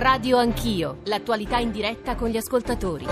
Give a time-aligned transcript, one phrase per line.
[0.00, 3.04] Radio Anch'io, l'attualità in diretta con gli ascoltatori.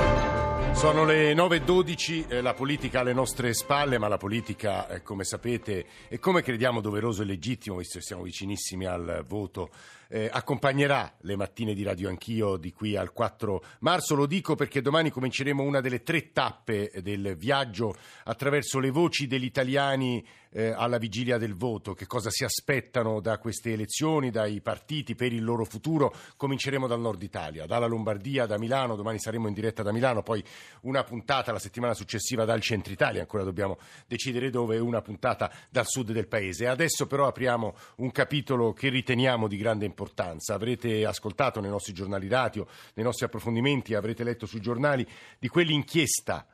[0.72, 5.85] Sono le 9.12, eh, la politica alle nostre spalle, ma la politica, eh, come sapete,
[6.09, 9.69] e come crediamo doveroso e legittimo, visto che siamo vicinissimi al voto,
[10.09, 14.15] eh, accompagnerà le mattine di Radio Anch'io di qui al 4 marzo.
[14.15, 17.95] Lo dico perché domani cominceremo una delle tre tappe del viaggio
[18.25, 23.39] attraverso le voci degli italiani eh, alla vigilia del voto, che cosa si aspettano da
[23.39, 26.15] queste elezioni, dai partiti per il loro futuro.
[26.37, 30.43] Cominceremo dal nord Italia, dalla Lombardia, da Milano, domani saremo in diretta da Milano, poi
[30.83, 35.87] una puntata la settimana successiva dal centro Italia, ancora dobbiamo decidere dove, una puntata dal
[35.87, 36.66] sud del paese.
[36.66, 40.55] Adesso però apriamo un capitolo che riteniamo di grande importanza importanza.
[40.55, 45.07] Avrete ascoltato nei nostri giornali radio, nei nostri approfondimenti, avrete letto sui giornali
[45.38, 46.47] di quell'inchiesta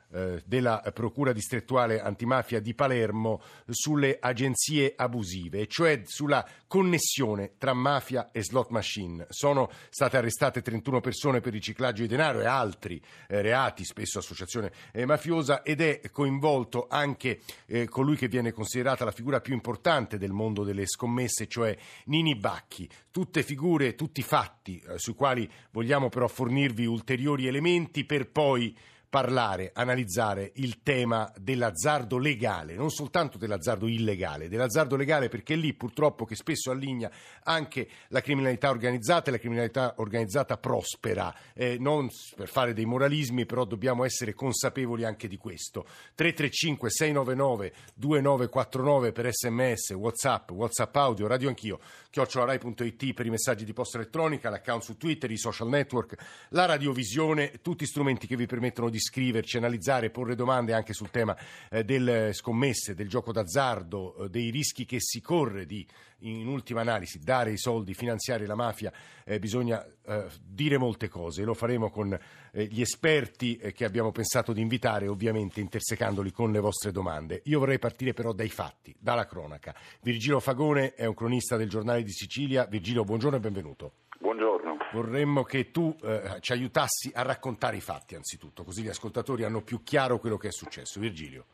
[0.45, 8.43] della Procura distrettuale antimafia di Palermo sulle agenzie abusive, cioè sulla connessione tra mafia e
[8.43, 9.27] slot machine.
[9.29, 14.73] Sono state arrestate 31 persone per riciclaggio di denaro e altri eh, reati, spesso associazione
[14.93, 20.19] eh, mafiosa, ed è coinvolto anche eh, colui che viene considerata la figura più importante
[20.19, 22.89] del mondo delle scommesse, cioè Nini Bacchi.
[23.11, 28.77] Tutte figure, tutti fatti eh, sui quali vogliamo però fornirvi ulteriori elementi per poi
[29.15, 35.73] parlare, analizzare il tema dell'azzardo legale, non soltanto dell'azzardo illegale, dell'azzardo legale perché è lì
[35.73, 37.09] purtroppo che spesso alligna
[37.45, 43.47] anche la criminalità organizzata e la criminalità organizzata prospera, eh, non per fare dei moralismi,
[43.47, 45.87] però dobbiamo essere consapevoli anche di questo.
[46.17, 51.79] 335 699 2949 per sms, whatsapp, whatsapp audio, radio anch'io,
[52.11, 56.17] chiocciolarai.it per i messaggi di posta elettronica, l'account su Twitter, i social network,
[56.49, 61.37] la radiovisione, tutti strumenti che vi permettono di scriverci, analizzare, porre domande anche sul tema
[61.71, 65.87] eh, delle scommesse, del gioco d'azzardo, eh, dei rischi che si corre di,
[66.21, 68.93] in ultima analisi, dare i soldi, finanziare la mafia,
[69.25, 71.45] eh, bisogna eh, dire molte cose.
[71.45, 72.19] Lo faremo con
[72.53, 77.43] eh, gli esperti eh, che abbiamo pensato di invitare, ovviamente intersecandoli con le vostre domande.
[77.45, 79.75] Io vorrei partire però dai fatti, dalla cronaca.
[80.03, 82.67] Virgilio Fagone è un cronista del giornale di Sicilia.
[82.67, 83.93] Virgilio, buongiorno e benvenuto.
[84.19, 84.54] Buongiorno.
[84.95, 89.61] Vorremmo che tu eh, ci aiutassi a raccontare i fatti anzitutto, così gli ascoltatori hanno
[89.61, 91.01] più chiaro quello che è successo.
[91.01, 91.47] Virgilio.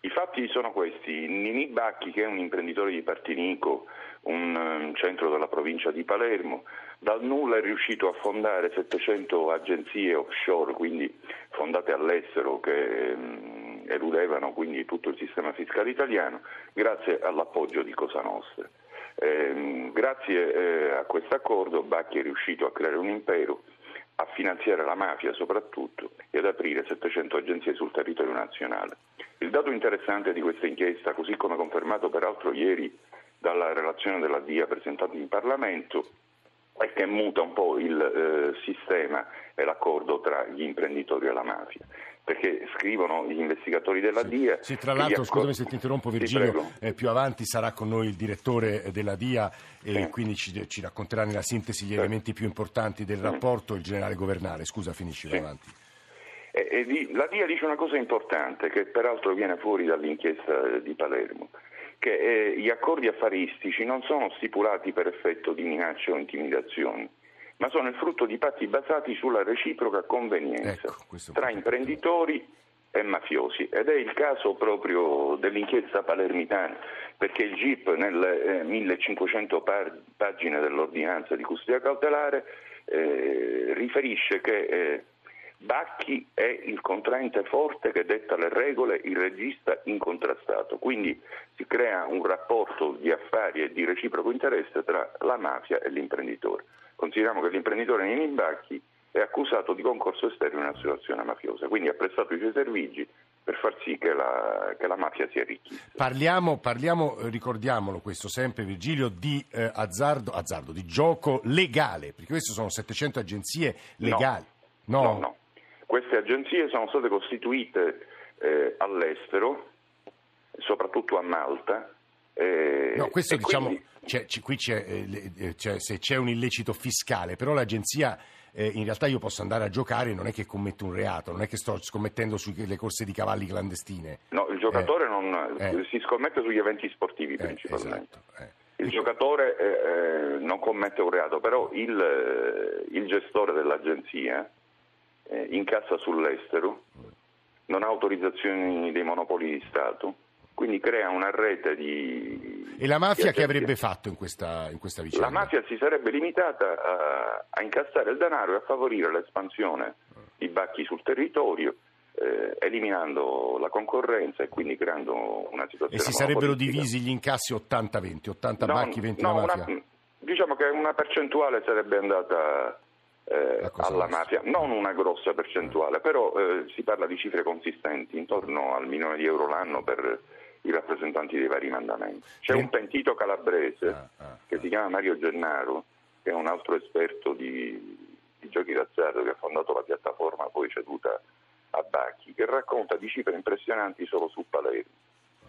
[0.00, 1.28] I fatti sono questi.
[1.28, 3.84] Nini Bacchi, che è un imprenditore di Partinico,
[4.22, 6.64] un, um, centro della provincia di Palermo,
[6.98, 11.14] dal nulla è riuscito a fondare 700 agenzie offshore, quindi
[11.50, 16.40] fondate all'estero, che um, eludevano quindi tutto il sistema fiscale italiano,
[16.72, 18.66] grazie all'appoggio di Cosa Nostra.
[19.22, 23.64] Eh, grazie eh, a questo accordo Bacchi è riuscito a creare un impero,
[24.14, 28.96] a finanziare la mafia soprattutto e ad aprire 700 agenzie sul territorio nazionale.
[29.38, 32.98] Il dato interessante di questa inchiesta, così come confermato peraltro ieri
[33.36, 36.08] dalla relazione della DIA presentata in Parlamento,
[36.80, 41.42] è che muta un po' il eh, sistema e l'accordo tra gli imprenditori e la
[41.42, 41.86] mafia
[42.22, 44.28] perché scrivono gli investigatori della sì.
[44.28, 44.58] DIA.
[44.60, 48.14] Sì, tra l'altro, scusami se ti interrompo Virgilio, eh, più avanti sarà con noi il
[48.14, 49.50] direttore della DIA
[49.82, 50.08] e sì.
[50.10, 51.94] quindi ci, ci, racconterà nella sintesi gli sì.
[51.94, 54.64] elementi più importanti del rapporto, il generale governale.
[54.64, 55.68] Scusa, finisci, vai avanti.
[56.52, 61.48] E, e, la DIA dice una cosa importante che peraltro viene fuori dall'inchiesta di Palermo
[62.00, 67.08] che eh, gli accordi affaristici non sono stipulati per effetto di minacce o intimidazioni,
[67.58, 72.44] ma sono il frutto di patti basati sulla reciproca convenienza ecco, tra imprenditori
[72.90, 73.68] e mafiosi.
[73.70, 76.76] Ed è il caso proprio dell'inchiesta palermitana
[77.18, 82.44] perché il GIP nelle eh, 1500 par- pagine dell'ordinanza di custodia cautelare
[82.86, 85.04] eh, riferisce che eh,
[85.62, 91.20] Bacchi è il contraente forte che detta le regole, il regista incontrastato, quindi
[91.54, 96.64] si crea un rapporto di affari e di reciproco interesse tra la mafia e l'imprenditore.
[96.96, 101.88] Consideriamo che l'imprenditore Nini Bacchi è accusato di concorso esterno in una situazione mafiosa, quindi
[101.90, 103.06] ha prestato i suoi servigi
[103.44, 105.90] per far sì che la, che la mafia si arricchisse.
[105.94, 112.54] Parliamo, parliamo, ricordiamolo questo sempre Virgilio, di eh, azzardo, azzardo, di gioco legale, perché queste
[112.54, 114.46] sono 700 agenzie legali.
[114.86, 115.02] no.
[115.02, 115.18] no.
[115.18, 115.34] no.
[115.90, 118.06] Queste agenzie sono state costituite
[118.38, 119.70] eh, all'estero,
[120.58, 121.92] soprattutto a Malta.
[122.32, 123.84] Eh, no, questo diciamo, quindi...
[124.04, 128.16] c'è, c'è, qui c'è, eh, c'è, se c'è un illecito fiscale, però l'agenzia
[128.52, 131.42] eh, in realtà io posso andare a giocare, non è che commetto un reato, non
[131.42, 134.20] è che sto scommettendo sulle corse di cavalli clandestine.
[134.28, 135.86] No, il giocatore eh, non, eh.
[135.90, 138.16] si scommette sugli eventi sportivi principalmente.
[138.36, 144.48] Esatto, il giocatore non commette un reato, però il, il gestore dell'agenzia
[145.30, 146.82] eh, incassa sull'estero,
[147.66, 150.14] non ha autorizzazioni dei monopoli di Stato,
[150.54, 152.76] quindi crea una rete di...
[152.78, 155.26] E la mafia che avrebbe fatto in questa, in questa vicenda?
[155.26, 159.94] La mafia si sarebbe limitata a, a incassare il denaro e a favorire l'espansione
[160.36, 161.76] di bacchi sul territorio,
[162.14, 166.02] eh, eliminando la concorrenza e quindi creando una situazione...
[166.02, 169.64] E si sarebbero divisi gli incassi 80-20, 80 no, bacchi, 20 no, la mafia?
[169.68, 169.82] Una,
[170.18, 172.78] diciamo che una percentuale sarebbe andata
[173.30, 178.74] eh, alla mafia, non una grossa percentuale, però eh, si parla di cifre consistenti, intorno
[178.74, 180.20] al milione di euro l'anno per
[180.62, 182.26] i rappresentanti dei vari mandamenti.
[182.40, 185.84] C'è un pentito calabrese ah, ah, che si chiama Mario Gennaro,
[186.22, 187.96] che è un altro esperto di,
[188.40, 191.20] di giochi d'azzardo che ha fondato la piattaforma poi ceduta
[191.70, 194.98] a Bacchi, che racconta di cifre impressionanti solo su Palermo.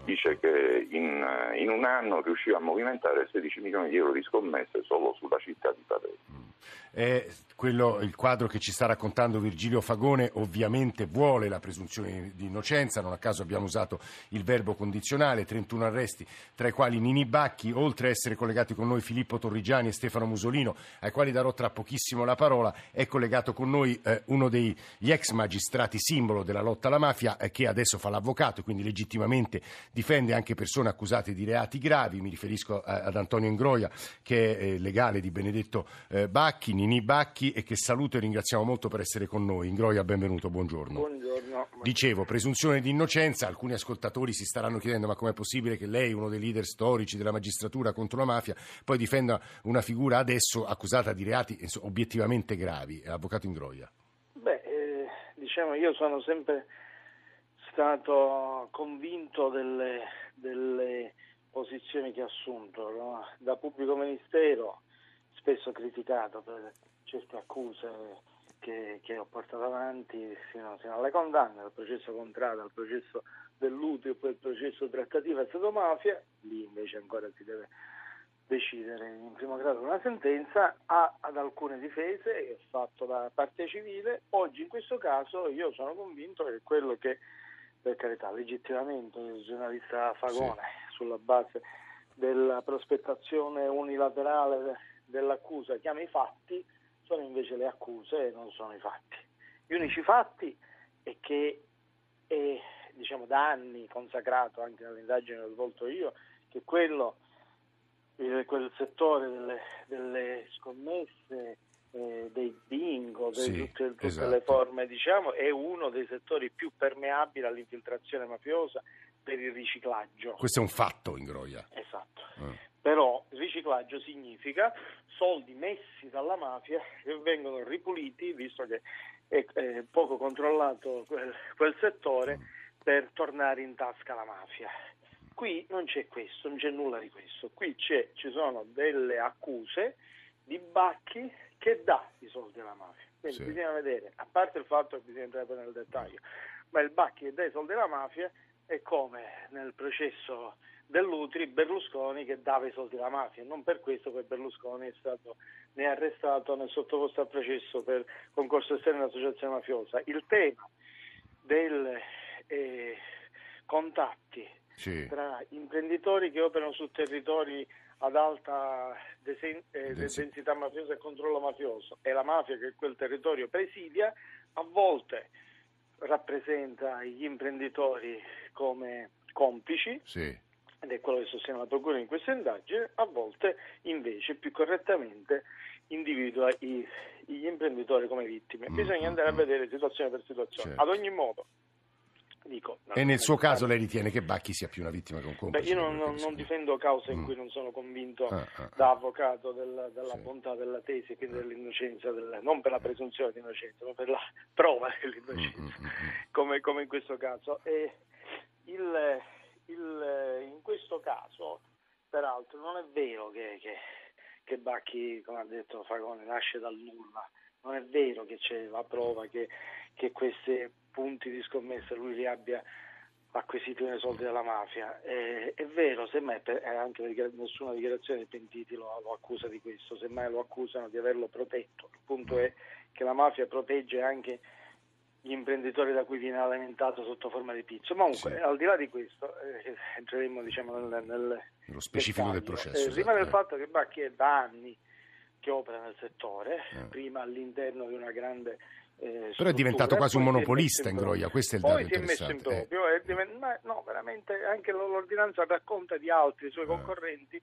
[0.04, 1.26] Dice che in,
[1.56, 5.72] in, un anno riusciva a movimentare 16 milioni di euro di scommesse solo sulla città
[5.72, 6.51] di Palermo.
[6.92, 7.26] È
[7.62, 13.02] quello, il quadro che ci sta raccontando Virgilio Fagone ovviamente vuole la presunzione di innocenza,
[13.02, 14.00] non a caso abbiamo usato
[14.30, 16.26] il verbo condizionale, 31 arresti,
[16.56, 20.26] tra i quali Nini Bacchi, oltre a essere collegati con noi Filippo Torrigiani e Stefano
[20.26, 24.76] Musolino, ai quali darò tra pochissimo la parola, è collegato con noi eh, uno degli
[25.00, 29.62] ex magistrati simbolo della lotta alla mafia eh, che adesso fa l'avvocato e quindi legittimamente
[29.92, 33.92] difende anche persone accusate di reati gravi, mi riferisco a, ad Antonio Ingroia
[34.24, 38.66] che è eh, legale di Benedetto eh, Bacchi, Nini Bacchi e che saluto e ringraziamo
[38.66, 39.70] molto per essere con noi.
[39.70, 41.00] Ingroia, benvenuto, buongiorno.
[41.00, 41.70] Buongiorno.
[41.82, 46.28] Dicevo, presunzione di innocenza, alcuni ascoltatori si staranno chiedendo ma com'è possibile che lei, uno
[46.28, 48.54] dei leader storici della magistratura contro la mafia,
[48.84, 53.90] poi difenda una figura adesso accusata di reati obiettivamente gravi, avvocato Ingroia.
[54.34, 56.66] Beh, eh, diciamo, io sono sempre
[57.72, 60.02] stato convinto delle,
[60.34, 61.14] delle
[61.50, 63.26] posizioni che ha assunto, no?
[63.38, 64.82] da pubblico ministero
[65.42, 66.72] spesso criticato per
[67.04, 67.90] certe accuse
[68.60, 73.24] che, che ho portato avanti fino, fino, alle condanne, dal processo contrario al processo
[73.58, 77.68] dell'utile, poi il processo trattativa Stato-mafia, lì invece ancora si deve
[78.46, 83.68] decidere in primo grado una sentenza, ha ad alcune difese che ho fatto da parte
[83.68, 84.24] civile.
[84.32, 87.18] Oggi in questo caso io sono convinto che quello che,
[87.82, 90.96] per carità, legittimamente il giornalista Fagone, sì.
[90.96, 91.62] sulla base
[92.14, 94.78] della prospettazione unilaterale
[95.12, 96.66] dell'accusa chiama i fatti,
[97.04, 99.18] sono invece le accuse e non sono i fatti.
[99.68, 100.58] Gli unici fatti
[101.04, 101.64] è che
[102.28, 102.60] è
[102.94, 106.14] diciamo, da anni consacrato anche nell'indagine che ho svolto io,
[106.50, 107.18] che quello,
[108.16, 111.58] quel settore delle, delle scommesse,
[111.92, 114.30] eh, dei bingo, sì, tutte, tutte esatto.
[114.30, 118.82] le forme, diciamo, è uno dei settori più permeabili all'infiltrazione mafiosa
[119.22, 120.34] per il riciclaggio.
[120.34, 121.66] Questo è un fatto, Ingroia.
[121.74, 122.22] Esatto.
[122.38, 122.70] Eh.
[122.82, 124.74] Però il riciclaggio significa
[125.08, 128.82] soldi messi dalla mafia che vengono ripuliti, visto che
[129.28, 132.40] è, è poco controllato quel, quel settore,
[132.84, 134.70] per tornare in tasca alla mafia.
[135.34, 137.50] Qui non c'è questo, non c'è nulla di questo.
[137.54, 139.98] Qui ci sono delle accuse
[140.44, 143.06] di Bacchi che dà i soldi alla mafia.
[143.20, 143.46] Quindi sì.
[143.46, 146.20] bisogna vedere, a parte il fatto che bisogna entrare nel dettaglio,
[146.70, 148.32] ma il Bacchi che dà i soldi alla mafia
[148.66, 150.56] è come nel processo
[150.92, 153.44] dell'Utri Berlusconi che dava i soldi alla mafia.
[153.44, 155.38] Non per questo poi Berlusconi è stato
[155.74, 160.02] né arrestato né sottoposto a processo per concorso esterno all'associazione mafiosa.
[160.06, 160.70] Il tema
[161.42, 161.98] dei
[162.48, 162.98] eh,
[163.66, 165.08] contatti sì.
[165.08, 167.66] tra imprenditori che operano su territori
[168.00, 173.48] ad alta desen- eh, densità mafiosa e controllo mafioso e la mafia che quel territorio
[173.48, 174.14] presidia,
[174.54, 175.30] a volte
[176.00, 178.20] rappresenta gli imprenditori
[178.52, 180.50] come complici sì
[180.82, 185.44] ed è quello che sostiene la Procura in questa indagine, a volte invece più correttamente
[185.88, 186.86] individua i,
[187.26, 188.68] gli imprenditori come vittime.
[188.70, 189.38] Mm, Bisogna andare a mm, mm.
[189.38, 190.76] vedere situazione per situazione.
[190.76, 190.82] Certo.
[190.82, 191.46] Ad ogni modo,
[192.46, 192.80] dico...
[192.94, 195.64] E nel suo caso lei ritiene che Bacchi sia più una vittima che un complice?
[195.64, 198.90] Beh, io non, non, non difendo cause in cui non sono convinto ah, ah, da
[198.90, 200.22] avvocato della, della sì.
[200.22, 201.42] bontà della tesi, quindi ah.
[201.42, 204.20] dell'innocenza, del, non per la presunzione di innocenza, ma per la
[204.54, 205.90] prova dell'innocenza, mm, mm,
[206.32, 207.60] come, come, in questo caso.
[207.64, 207.94] E
[208.66, 209.20] il
[209.72, 211.62] il, in questo caso,
[212.10, 213.76] peraltro, non è vero che, che,
[214.44, 217.28] che Bacchi, come ha detto Fagone, nasce dal nulla.
[217.64, 219.48] Non è vero che c'è la prova che,
[219.94, 222.62] che questi punti di scommessa lui li abbia
[223.32, 225.02] acquisiti nei soldi della mafia.
[225.02, 229.96] È, è vero, semmai per, anche nessuna dichiarazione dei pentiti lo, lo, accusa di questo,
[229.96, 231.90] semmai lo accusano di averlo protetto.
[231.94, 232.52] Il punto è
[232.92, 234.40] che la mafia protegge anche
[235.22, 237.94] gli imprenditori da cui viene alimentato sotto forma di pizzo.
[237.94, 238.42] Comunque, sì.
[238.42, 242.90] al di là di questo, eh, entreremo diciamo, nel, nel, nello specifico del processo.
[242.90, 243.30] Eh, rimane esatto, il eh.
[243.30, 244.76] fatto che Bacchi è da anni
[245.40, 246.86] che opera nel settore, eh.
[246.90, 248.58] prima all'interno di una grande
[249.02, 250.96] eh, Però è diventato quasi un Poi monopolista in.
[250.96, 252.50] Groia, questo è il Poi dato si è messo in interessante.
[252.50, 252.68] eh.
[252.68, 256.52] proprio, è diven- ma no, veramente anche l'ordinanza racconta di altri Eh.
[256.52, 257.42] suoi concorrenti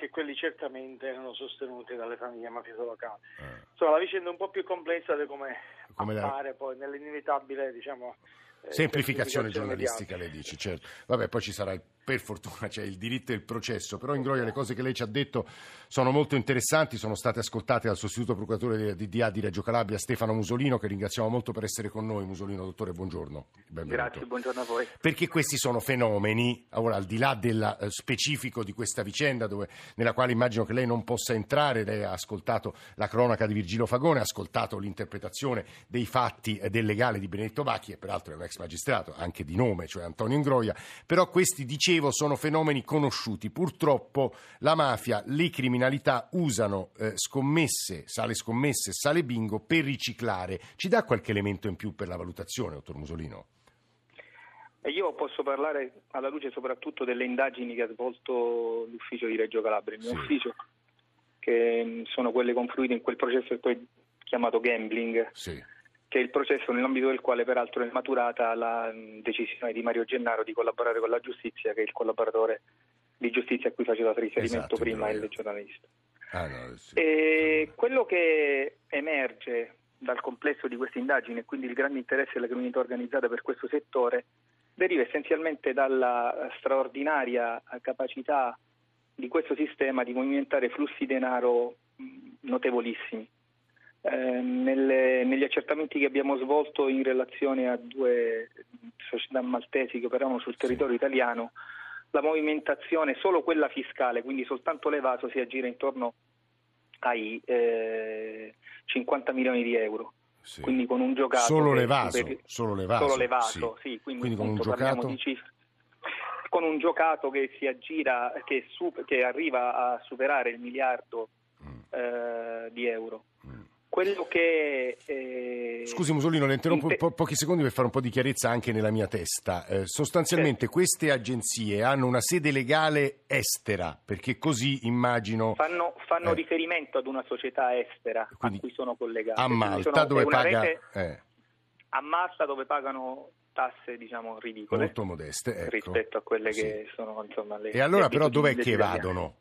[0.00, 3.20] che quelli certamente erano sostenuti dalle famiglie mafiose locali.
[3.38, 3.66] Eh.
[3.72, 5.54] Insomma, la vicenda è un po' più complessa di come,
[5.94, 8.16] Come la- appare poi nell'inevitabile, diciamo,
[8.62, 10.86] eh, Semplificazione giornalistica, lei dice, certo.
[11.06, 14.22] Vabbè, poi ci sarà, il- per fortuna, c'è il diritto e il processo, però in
[14.22, 15.46] Groia le cose che lei ci ha detto
[15.86, 20.32] sono molto interessanti, sono state ascoltate dal sostituto procuratore di DDA di Reggio Calabria, Stefano
[20.32, 22.24] Musolino, che ringraziamo molto per essere con noi.
[22.24, 23.46] Musolino, dottore, buongiorno.
[23.66, 23.96] Benvenuto.
[23.96, 24.86] Grazie, buongiorno a voi.
[25.00, 29.68] Perché questi sono fenomeni, ora al di là del eh, specifico di questa vicenda, dove-
[29.96, 33.86] nella quale immagino che lei non possa entrare, lei ha ascoltato la cronaca di Virgilio
[33.86, 38.42] Fagone, ha ascoltato l'interpretazione dei fatti del legale di Benedetto Bacchi, e peraltro è un
[38.42, 40.74] ex magistrato, anche di nome, cioè Antonio Ingroia,
[41.04, 41.64] però questi,
[42.00, 43.50] dicevo, sono fenomeni conosciuti.
[43.50, 50.58] Purtroppo la mafia, le criminalità usano eh, scommesse, sale scommesse, sale bingo per riciclare.
[50.76, 53.46] Ci dà qualche elemento in più per la valutazione, dottor Musolino?
[54.84, 59.98] Io posso parlare alla luce soprattutto delle indagini che ha svolto l'ufficio di Reggio Calabria,
[59.98, 60.16] il mio Sì.
[60.16, 60.54] ufficio,
[61.38, 63.86] che mh, sono quelle confluite in quel processo che poi
[64.24, 65.62] chiamato gambling, Sì.
[66.10, 70.42] Che è il processo nell'ambito del quale peraltro è maturata la decisione di Mario Gennaro
[70.42, 72.62] di collaborare con la giustizia, che è il collaboratore
[73.16, 75.86] di giustizia a cui faceva riferimento Esatto, prima il giornalista.
[76.32, 76.96] Ah, no, sì.
[76.96, 82.46] E quello che emerge dal complesso di queste indagini e quindi il grande interesse della
[82.46, 84.24] criminalità organizzata per questo settore
[84.74, 88.58] deriva essenzialmente dalla straordinaria capacità
[89.14, 91.76] di questo sistema di movimentare flussi denaro
[92.40, 93.28] notevolissimi.
[94.02, 98.48] Eh, nelle- negli accertamenti che abbiamo svolto in relazione a due
[99.10, 101.52] società maltesi che operavano sul territorio italiano,
[102.12, 106.14] la movimentazione, solo quella fiscale, quindi soltanto l'evaso, si aggira intorno
[107.00, 108.54] ai eh,
[108.86, 110.14] 50 milioni di euro.
[110.40, 110.62] Sì.
[110.62, 113.90] Quindi con un giocato Solo l'evaso, superi- solo l'evaso, solo l'evaso, sì.
[113.90, 114.00] sì.
[114.02, 115.06] quindi, Quindi con un giocato?
[115.08, 115.52] di cifre-
[116.48, 121.28] con un giocato che si aggira, che, su- che arriva a superare il miliardo
[121.62, 123.24] Mm, eh, di euro.
[123.46, 123.60] mm.
[123.90, 128.00] Quello che eh, Scusi Musolino, le interrompo inte- po- pochi secondi per fare un po'
[128.00, 129.66] di chiarezza anche nella mia testa.
[129.66, 130.72] Eh, sostanzialmente Certo.
[130.74, 136.34] queste agenzie hanno una sede legale estera, perché così immagino fanno, fanno Eh.
[136.34, 139.40] riferimento ad una società estera Quindi a cui sono collegate.
[139.40, 141.20] a Quindi Malta sono- dove paga rete eh,
[141.88, 145.50] a Malta dove pagano tasse diciamo ridicole molto modeste.
[145.56, 145.70] ecco.
[145.70, 146.62] rispetto a quelle Sì.
[146.62, 149.34] che sono insomma le E allora le però dov'è che evadono?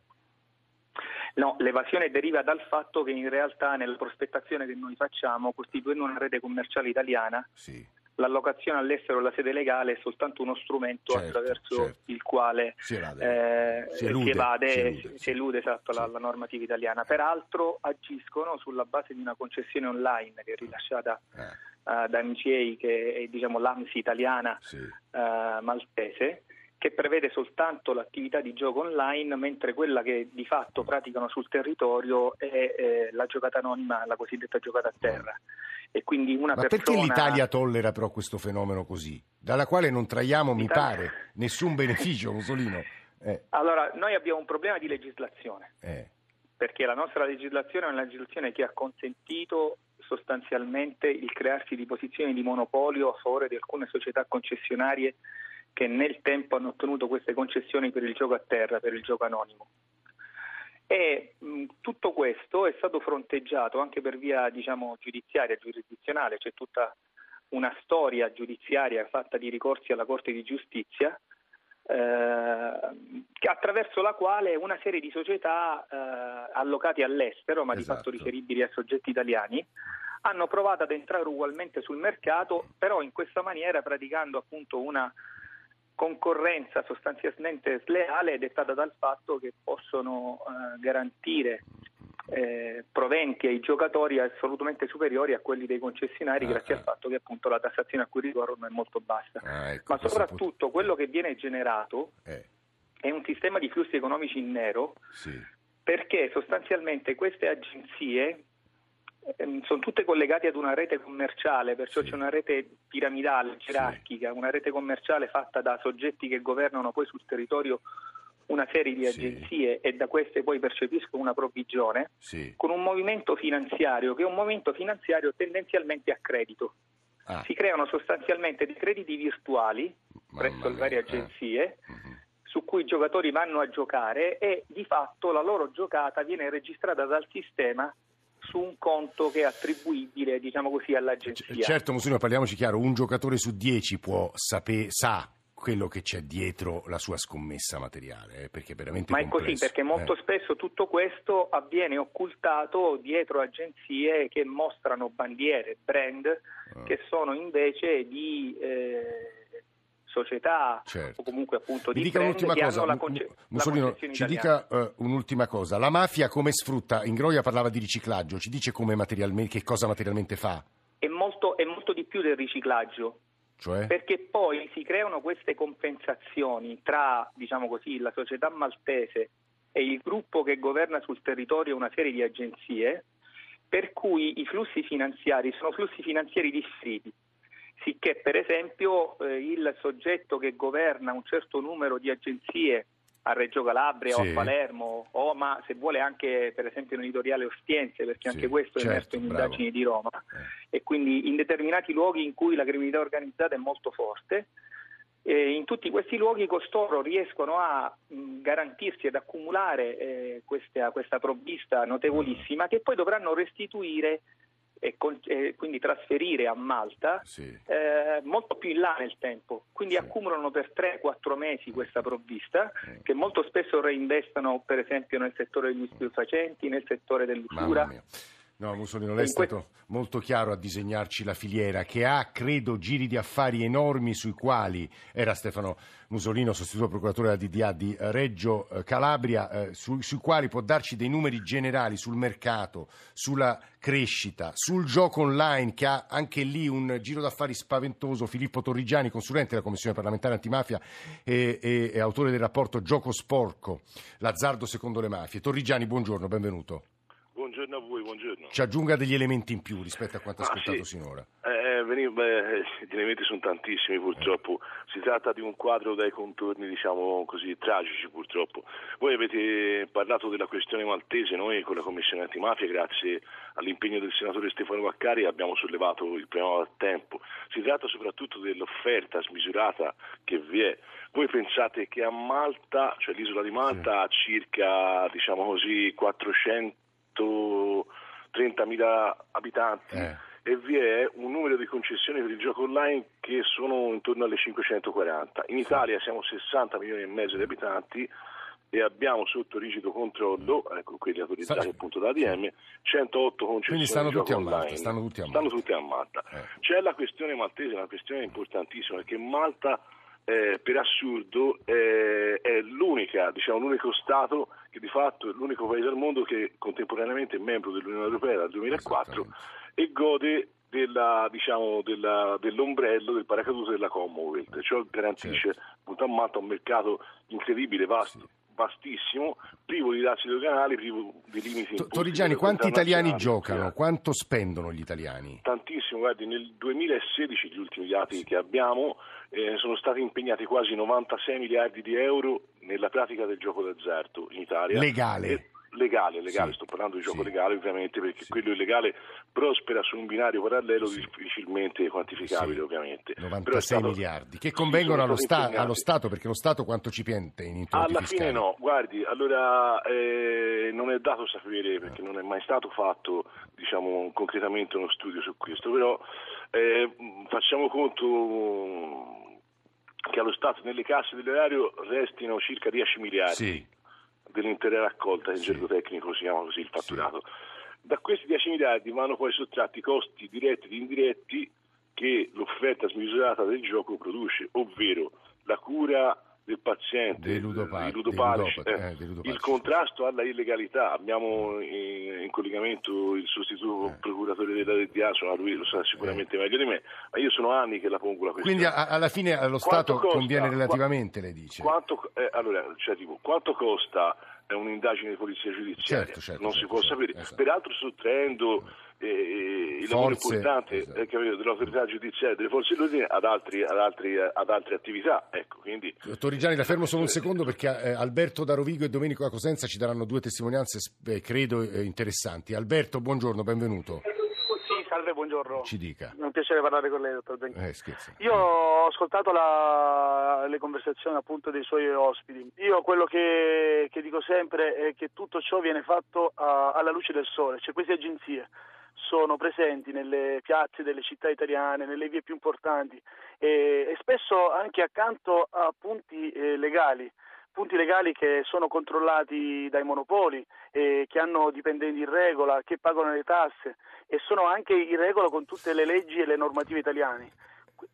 [1.36, 6.18] No, l'evasione deriva dal fatto che in realtà nella prospettazione che noi facciamo, costituendo una
[6.18, 11.76] rete commerciale italiana, Sì, l'allocazione all'estero della sede legale è soltanto uno strumento Certo, attraverso
[11.76, 12.00] certo.
[12.06, 13.86] il quale si evade.
[13.90, 17.06] eh, Si elude, si evade, si elude, si elude, esatto, la, la normativa italiana.
[17.06, 21.42] Peraltro agiscono sulla base di una concessione online che è rilasciata Eh,
[22.04, 24.60] eh, da MCA, che è diciamo, l'AMSI italiana
[25.12, 26.44] eh, maltese,
[26.80, 32.38] che prevede soltanto l'attività di gioco online, mentre quella che di fatto praticano sul territorio
[32.38, 35.38] è eh, la giocata anonima, la cosiddetta giocata a terra.
[35.92, 36.84] E quindi una Ma persona...
[36.84, 39.22] perché l'Italia tollera però questo fenomeno così?
[39.38, 42.82] Dalla quale non traiamo, mi L'Italia- pare, nessun beneficio, Musolino.
[43.24, 45.74] Eh, Allora, noi abbiamo un problema di legislazione.
[45.82, 46.08] eh,
[46.56, 52.34] perché la nostra legislazione è una legislazione che ha consentito sostanzialmente il crearsi di posizioni
[52.34, 55.16] di monopolio a favore di alcune società concessionarie
[55.74, 59.26] che nel tempo hanno ottenuto queste concessioni per il gioco a terra, per il gioco
[59.26, 59.68] anonimo.
[60.88, 66.96] E mh, tutto questo è stato fronteggiato anche per via diciamo, giudiziaria, giurisdizionale, c'è tutta
[67.50, 71.20] una storia giudiziaria fatta di ricorsi alla Corte di Giustizia
[71.88, 72.72] eh,
[73.34, 77.98] che- attraverso la quale una serie di società eh, allocate all'estero, ma di Esatto.
[77.98, 79.66] fatto riferibili a soggetti italiani,
[80.22, 85.12] hanno provato ad entrare ugualmente sul mercato, però in questa maniera praticando appunto una
[86.00, 91.66] concorrenza sostanzialmente sleale dettata dal fatto che possono eh, garantire
[92.30, 96.78] eh, proventi ai giocatori assolutamente superiori a quelli dei concessionari Ah, grazie ah.
[96.78, 99.42] al fatto che appunto la tassazione a cui ricorrono è molto bassa.
[99.44, 102.46] ah, ecco, Ma soprattutto quello che viene generato eh,
[103.02, 105.38] è un sistema di flussi economici in nero sì,
[105.84, 108.46] perché sostanzialmente queste agenzie
[109.64, 112.10] sono tutte collegate ad una rete commerciale, perciò Sì.
[112.10, 117.24] c'è una rete piramidale, gerarchica, una rete commerciale fatta da soggetti che governano poi sul
[117.26, 117.82] territorio
[118.48, 119.26] una serie di Sì.
[119.26, 122.54] agenzie e da queste poi percepiscono una provvigione sì.
[122.58, 126.74] con un movimento finanziario che è un movimento finanziario tendenzialmente a credito.
[127.26, 129.94] Ah, Si creano sostanzialmente dei crediti virtuali
[130.32, 131.02] mamma presso le varie eh.
[131.02, 132.18] agenzie Mhm.
[132.44, 137.06] su cui i giocatori vanno a giocare e di fatto la loro giocata viene registrata
[137.06, 137.94] dal sistema
[138.50, 141.46] su un conto che è attribuibile, diciamo così, all'agenzia.
[141.56, 146.22] C- certo, Mussolino, parliamoci chiaro, un giocatore su dieci può sapere, sa quello che c'è
[146.22, 149.46] dietro la sua scommessa materiale, eh, perché veramente Ma è complesso.
[149.52, 150.20] così, perché molto eh.
[150.22, 156.26] spesso tutto questo avviene occultato dietro agenzie che mostrano bandiere, brand,
[156.72, 156.84] Ah.
[156.84, 159.39] che sono invece di eh,
[160.12, 161.22] società Certo.
[161.22, 164.28] o comunque appunto di dica un'ultima che cosa, hanno la, conce- Mussolino, ci italiana.
[164.28, 165.78] dica eh, un'ultima cosa.
[165.78, 167.04] La mafia come sfrutta?
[167.06, 170.64] Ingroia parlava di riciclaggio, ci dice come materialmente, che cosa materialmente fa?
[170.98, 173.20] È molto, è molto di più del riciclaggio.
[173.58, 173.88] Cioè?
[173.88, 179.30] Perché poi si creano queste compensazioni tra, diciamo così, la società maltese
[179.72, 183.04] e il gruppo che governa sul territorio una serie di agenzie,
[183.68, 187.12] per cui i flussi finanziari sono flussi finanziari differiti.
[187.84, 192.86] Sicché, per esempio, eh, il soggetto che governa un certo numero di agenzie
[193.24, 194.30] a Reggio Calabria o Sì.
[194.30, 198.48] a Palermo, o ma se vuole anche per esempio in editoriale Ostiense, perché Sì, anche
[198.48, 199.44] questo è certo, emerso in bravo.
[199.44, 200.78] indagini di Roma, Eh.
[200.78, 204.48] e quindi in determinati luoghi in cui la criminalità organizzata è molto forte,
[205.24, 211.20] eh, in tutti questi luoghi costoro riescono a mh, garantirsi ed accumulare eh, questa, questa
[211.20, 214.22] provvista notevolissima che poi dovranno restituire
[214.80, 217.44] e, con- e quindi trasferire a Malta Sì.
[217.66, 219.66] eh, molto più in là nel tempo.
[219.74, 220.00] Quindi Sì.
[220.00, 223.02] accumulano per 3-4 mesi questa provvista Mm.
[223.04, 227.88] che molto spesso reinvestono per esempio nel settore degli stupefacenti, nel settore dell'usura.
[228.62, 233.08] No, Mussolino, lei è stato molto chiaro a disegnarci la filiera che ha, credo, giri
[233.08, 235.78] di affari enormi sui quali era Stefano
[236.10, 240.98] Musolino, sostituto procuratore della DDA di Reggio eh, Calabria, eh, su- sui quali può darci
[240.98, 247.00] dei numeri generali sul mercato, sulla crescita, sul gioco online che ha anche lì un
[247.02, 248.26] giro d'affari spaventoso.
[248.28, 250.82] Filippo Torrigiani, consulente della Commissione parlamentare antimafia
[251.24, 253.84] e, e- e autore del rapporto Gioco Sporco,
[254.18, 255.40] l'azzardo secondo le mafie.
[255.40, 256.84] Torrigiani, buongiorno, benvenuto.
[257.60, 258.48] Buongiorno a voi, buongiorno.
[258.52, 260.96] ci aggiunga degli elementi in più rispetto a quanto Ah, ascoltato sì.
[260.96, 261.26] sinora.
[261.44, 264.62] Eh, veni- beh, gli elementi sono tantissimi purtroppo,
[264.94, 268.64] si tratta di un quadro dai contorni diciamo così tragici purtroppo.
[269.00, 273.22] Voi avete parlato della questione maltese, noi con la Commissione antimafia grazie
[273.56, 277.20] all'impegno del senatore Stefano Vaccari abbiamo sollevato il problema da tempo.
[277.52, 279.94] Si tratta soprattutto dell'offerta smisurata
[280.24, 280.78] che vi è.
[281.12, 285.92] Voi pensate che a Malta, cioè l'isola di Malta, ha circa diciamo così
[287.24, 290.16] 430.000 abitanti Eh.
[290.44, 294.38] e vi è un numero di concessioni per il gioco online che sono intorno alle
[294.38, 295.44] 540.
[295.48, 298.10] In Italia siamo 60 milioni e mezzo di abitanti
[298.72, 302.48] e abbiamo sotto rigido controllo, ecco quelli autorizzati Sta- appunto da ADM,
[302.84, 305.56] 108 concessioni Quindi stanno tutti a Malta, stanno tutti a Stanno Malta.
[305.58, 306.24] tutti a Malta.
[306.30, 306.60] Eh.
[306.60, 309.80] C'è la questione maltese, una questione importantissima, perché Malta
[310.30, 315.88] eh, per assurdo eh, è l'unica, diciamo, l'unico Stato che di fatto è l'unico paese
[315.88, 319.26] al mondo che contemporaneamente è membro dell'Unione Europea dal 2004
[319.74, 326.38] e gode della, diciamo, della- dell'ombrello del paracadute della Commonwealth, ciò garantisce appunto a Malta
[326.38, 332.68] un mercato incredibile, vasto, vastissimo, privo di dazi doganali, privo di limiti imposti Torrigiani, quanti
[332.68, 333.72] italiani giocano?
[333.72, 335.40] Quanto spendono gli italiani?
[335.42, 338.98] Tantissimo, guardi, nel 2016 gli ultimi dati che abbiamo
[339.30, 344.42] eh, sono stati impegnati quasi 96 miliardi di euro nella pratica del gioco d'azzardo in
[344.42, 344.78] Italia.
[344.78, 345.28] Legale.
[345.28, 346.56] E- legale, legale, Sì.
[346.58, 347.24] sto parlando di gioco Sì.
[347.26, 348.30] legale ovviamente perché Sì.
[348.30, 348.96] quello illegale
[349.32, 353.14] prospera su un binario parallelo difficilmente quantificabile ovviamente.
[353.14, 356.90] Però è 96 stato- miliardi che convengono allo, sta- allo Stato perché lo Stato quanto
[356.90, 358.30] ci piante in introiti Alla fiscali?
[358.30, 363.26] fine no, guardi, allora eh, non è dato sapere perché non è mai stato fatto
[363.56, 366.00] diciamo, concretamente uno studio su questo, però
[366.52, 366.90] eh,
[367.30, 369.28] facciamo conto
[370.12, 373.66] che allo Stato nelle casse dell'erario restino circa 10 miliardi Sì,
[374.32, 377.22] dell'intera raccolta, in gergo tecnico si chiama così il fatturato.
[377.82, 381.50] Da questi 10 miliardi vanno poi sottratti i costi diretti ed indiretti
[381.94, 385.12] che l'offerta smisurata del gioco produce, ovvero
[385.44, 389.30] la cura del paziente, Dei ludopatici, ludopati, eh, eh, ludopatici.
[389.30, 390.92] il contrasto alla illegalità.
[390.94, 393.98] Abbiamo in, in collegamento il sostituto Eh.
[394.00, 396.82] procuratore della DDA, insomma, lui lo sa sicuramente meglio di me,
[397.12, 398.58] ma io sono anni che la pongo la questione.
[398.60, 400.18] quindi a- alla fine allo Stato costa?
[400.18, 401.62] conviene Qua- relativamente, lei dice.
[401.62, 404.16] Quanto, eh, allora, cioè, tipo, quanto costa
[404.50, 406.06] eh, un'indagine di polizia giudiziaria?
[406.06, 407.20] Certo, certo, non si certo, può certo, sapere.
[407.20, 407.36] esatto.
[407.36, 408.64] Peraltro sottraendo
[408.98, 411.00] eh, il lavoro Forze, importante esatto.
[411.00, 415.28] eh, capito, dell'autorità giudiziaria e delle forze dell'ordine ad, altri- ad, altri- ad altre attività.
[415.32, 419.24] Ecco, quindi, Torrigiani, la fermo solo un secondo perché eh, Alberto da Rovigo e Domenico
[419.24, 422.54] da Cosenza ci daranno due testimonianze, eh, credo, eh, interessanti.
[422.56, 424.02] Alberto, buongiorno, benvenuto.
[425.10, 425.62] Salve, buongiorno.
[425.64, 426.14] Ci dica.
[426.18, 427.68] È un piacere parlare con lei, dottor Zanchini.
[427.68, 428.14] Eh, scherzo.
[428.20, 432.50] Io ho ascoltato la- le conversazioni appunto dei suoi ospiti.
[432.58, 437.14] Io quello che, che dico sempre è che tutto ciò viene fatto a- alla luce
[437.14, 438.50] del sole, cioè queste agenzie
[438.94, 443.02] sono presenti nelle piazze delle città italiane, nelle vie più importanti
[443.40, 447.10] e, e spesso anche accanto a punti eh, legali
[447.60, 453.12] punti legali che sono controllati dai monopoli, eh, che hanno dipendenti in regola, che pagano
[453.12, 453.76] le tasse
[454.08, 457.32] e sono anche in regola con tutte le leggi e le normative italiane.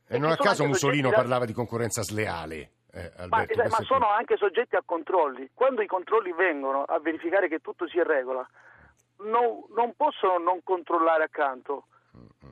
[0.07, 2.73] E non a caso Mussolino da- parlava di concorrenza sleale.
[2.93, 5.49] eh, Ma, Alberto, ma è sono anche soggetti a controlli.
[5.55, 8.47] Quando i controlli vengono a verificare che tutto sia in regola,
[9.21, 11.87] non, non possono non controllare accanto.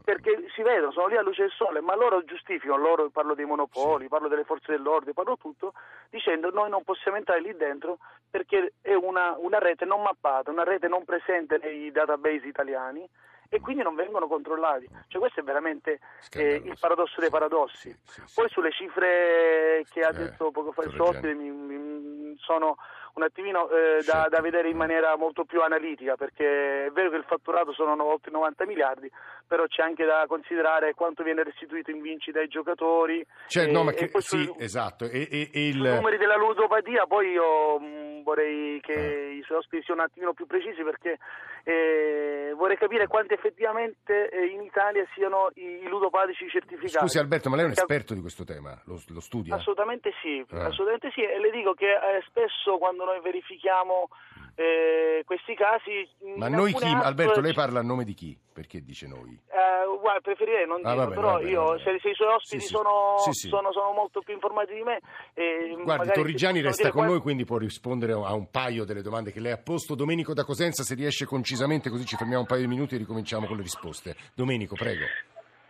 [0.04, 3.46] Perché si vedono, sono lì a luce del sole, ma loro giustificano, loro parlo dei
[3.46, 5.74] monopoli, parlo delle forze dell'ordine, parlo tutto,
[6.10, 10.64] dicendo noi non possiamo entrare lì dentro perché è una, una rete non mappata, una
[10.64, 13.08] rete non presente nei database italiani
[13.48, 14.90] e quindi non vengono controllati.
[15.08, 16.00] Cioè questo è veramente
[16.32, 17.78] eh, il paradosso dei paradossi.
[17.78, 18.34] Sì, sì, sì.
[18.36, 22.78] Poi sulle cifre che ha detto poco fa il mi- sono
[23.14, 27.18] un attimino eh, da, da vedere in maniera molto più analitica perché è vero che
[27.18, 29.10] il fatturato sono no- oltre 90 miliardi,
[29.48, 33.26] però c'è anche da considerare quanto viene restituito in vincita ai giocatori.
[33.48, 35.06] Cioè, e- no, ma che- sì, sui- esatto.
[35.06, 35.76] E, e- e il...
[35.76, 39.32] sui numeri della ludopatia poi io mh, vorrei che Eh.
[39.36, 41.20] i suoi ospiti siano un attimino più precisi perché
[41.64, 46.98] eh, vorrei capire quanti effettivamente eh, in Italia siano i, i ludopatici certificati.
[46.98, 48.80] Scusi Alberto, ma lei è un esperto di questo tema?
[48.86, 49.56] Lo, lo studia?
[49.56, 50.60] Assolutamente sì, Eh.
[50.60, 54.10] assolutamente sì, e le dico che eh, spesso quando noi verifichiamo
[54.56, 56.08] eh, questi casi...
[56.38, 56.86] Ma noi chi?
[56.86, 58.38] app- Alberto, lei parla a nome di chi?
[58.54, 59.32] Perché dice noi?
[59.48, 61.80] Eh, guarda, preferirei non Ah, dirlo, vabbè, però vabbè, io, vabbè.
[61.84, 62.68] Se, se i suoi ospiti Sì.
[62.68, 63.48] Sono, Sì.
[63.48, 65.00] Sono, sono molto più informati di me...
[65.34, 69.32] eh, Guardi, Torrigiani resta con qual- noi, quindi può rispondere a un paio delle domande
[69.32, 69.96] che lei ha posto.
[69.96, 73.48] Domenico da Cosenza, se riesce concisamente, così ci fermiamo un paio di minuti e ricominciamo
[73.48, 74.16] con le risposte.
[74.36, 75.06] Domenico, prego.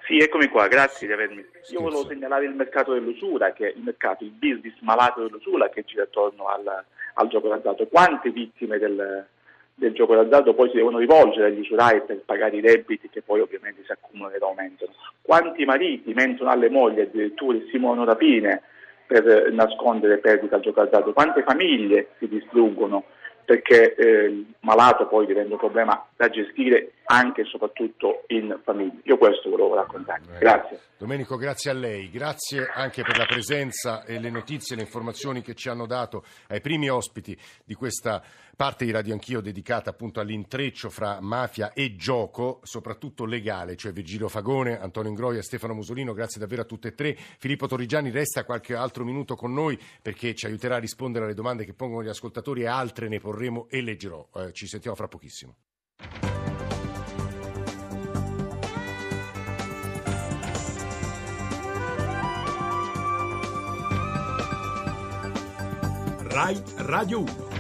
[0.06, 1.46] Sì, eccomi qua, grazie di avermi.
[1.48, 1.74] Scherzo.
[1.74, 5.84] Io volevo segnalare il mercato dell'usura, che è il mercato, il business malato dell'usura che
[5.86, 7.88] gira attorno al, al gioco d'azzardo.
[7.88, 9.26] Quante vittime del,
[9.74, 13.40] del gioco d'azzardo poi si devono rivolgere agli usurai per pagare i debiti che poi
[13.40, 14.92] ovviamente si accumulano ed aumentano?
[15.22, 18.62] Quanti mariti mentono alle mogli addirittura simulano rapine
[19.08, 21.14] per nascondere perdite al gioco d'azzardo?
[21.14, 23.06] Quante famiglie si distruggono?
[23.46, 29.00] perché eh, il malato poi diventa un problema da gestire anche e soprattutto in famiglia.
[29.04, 30.22] Io questo volevo raccontare.
[30.40, 30.80] Grazie.
[30.98, 35.54] Domenico, grazie a lei, grazie anche per la presenza e le notizie, le informazioni che
[35.54, 38.24] ci hanno dato ai primi ospiti di questa
[38.56, 44.30] parte di Radio Anch'io dedicata appunto all'intreccio fra mafia e gioco, soprattutto legale, cioè Virgilio
[44.30, 47.16] Fagone, Antonio Ingroia e Stefano Musolino, grazie davvero a tutte e tre.
[47.16, 51.66] Filippo Torrigiani resta qualche altro minuto con noi perché ci aiuterà a rispondere alle domande
[51.66, 54.26] che pongono gli ascoltatori e altre ne porremo e leggerò.
[54.36, 55.56] Eh, ci sentiamo fra pochissimo.
[66.34, 67.53] Rai Radio 1.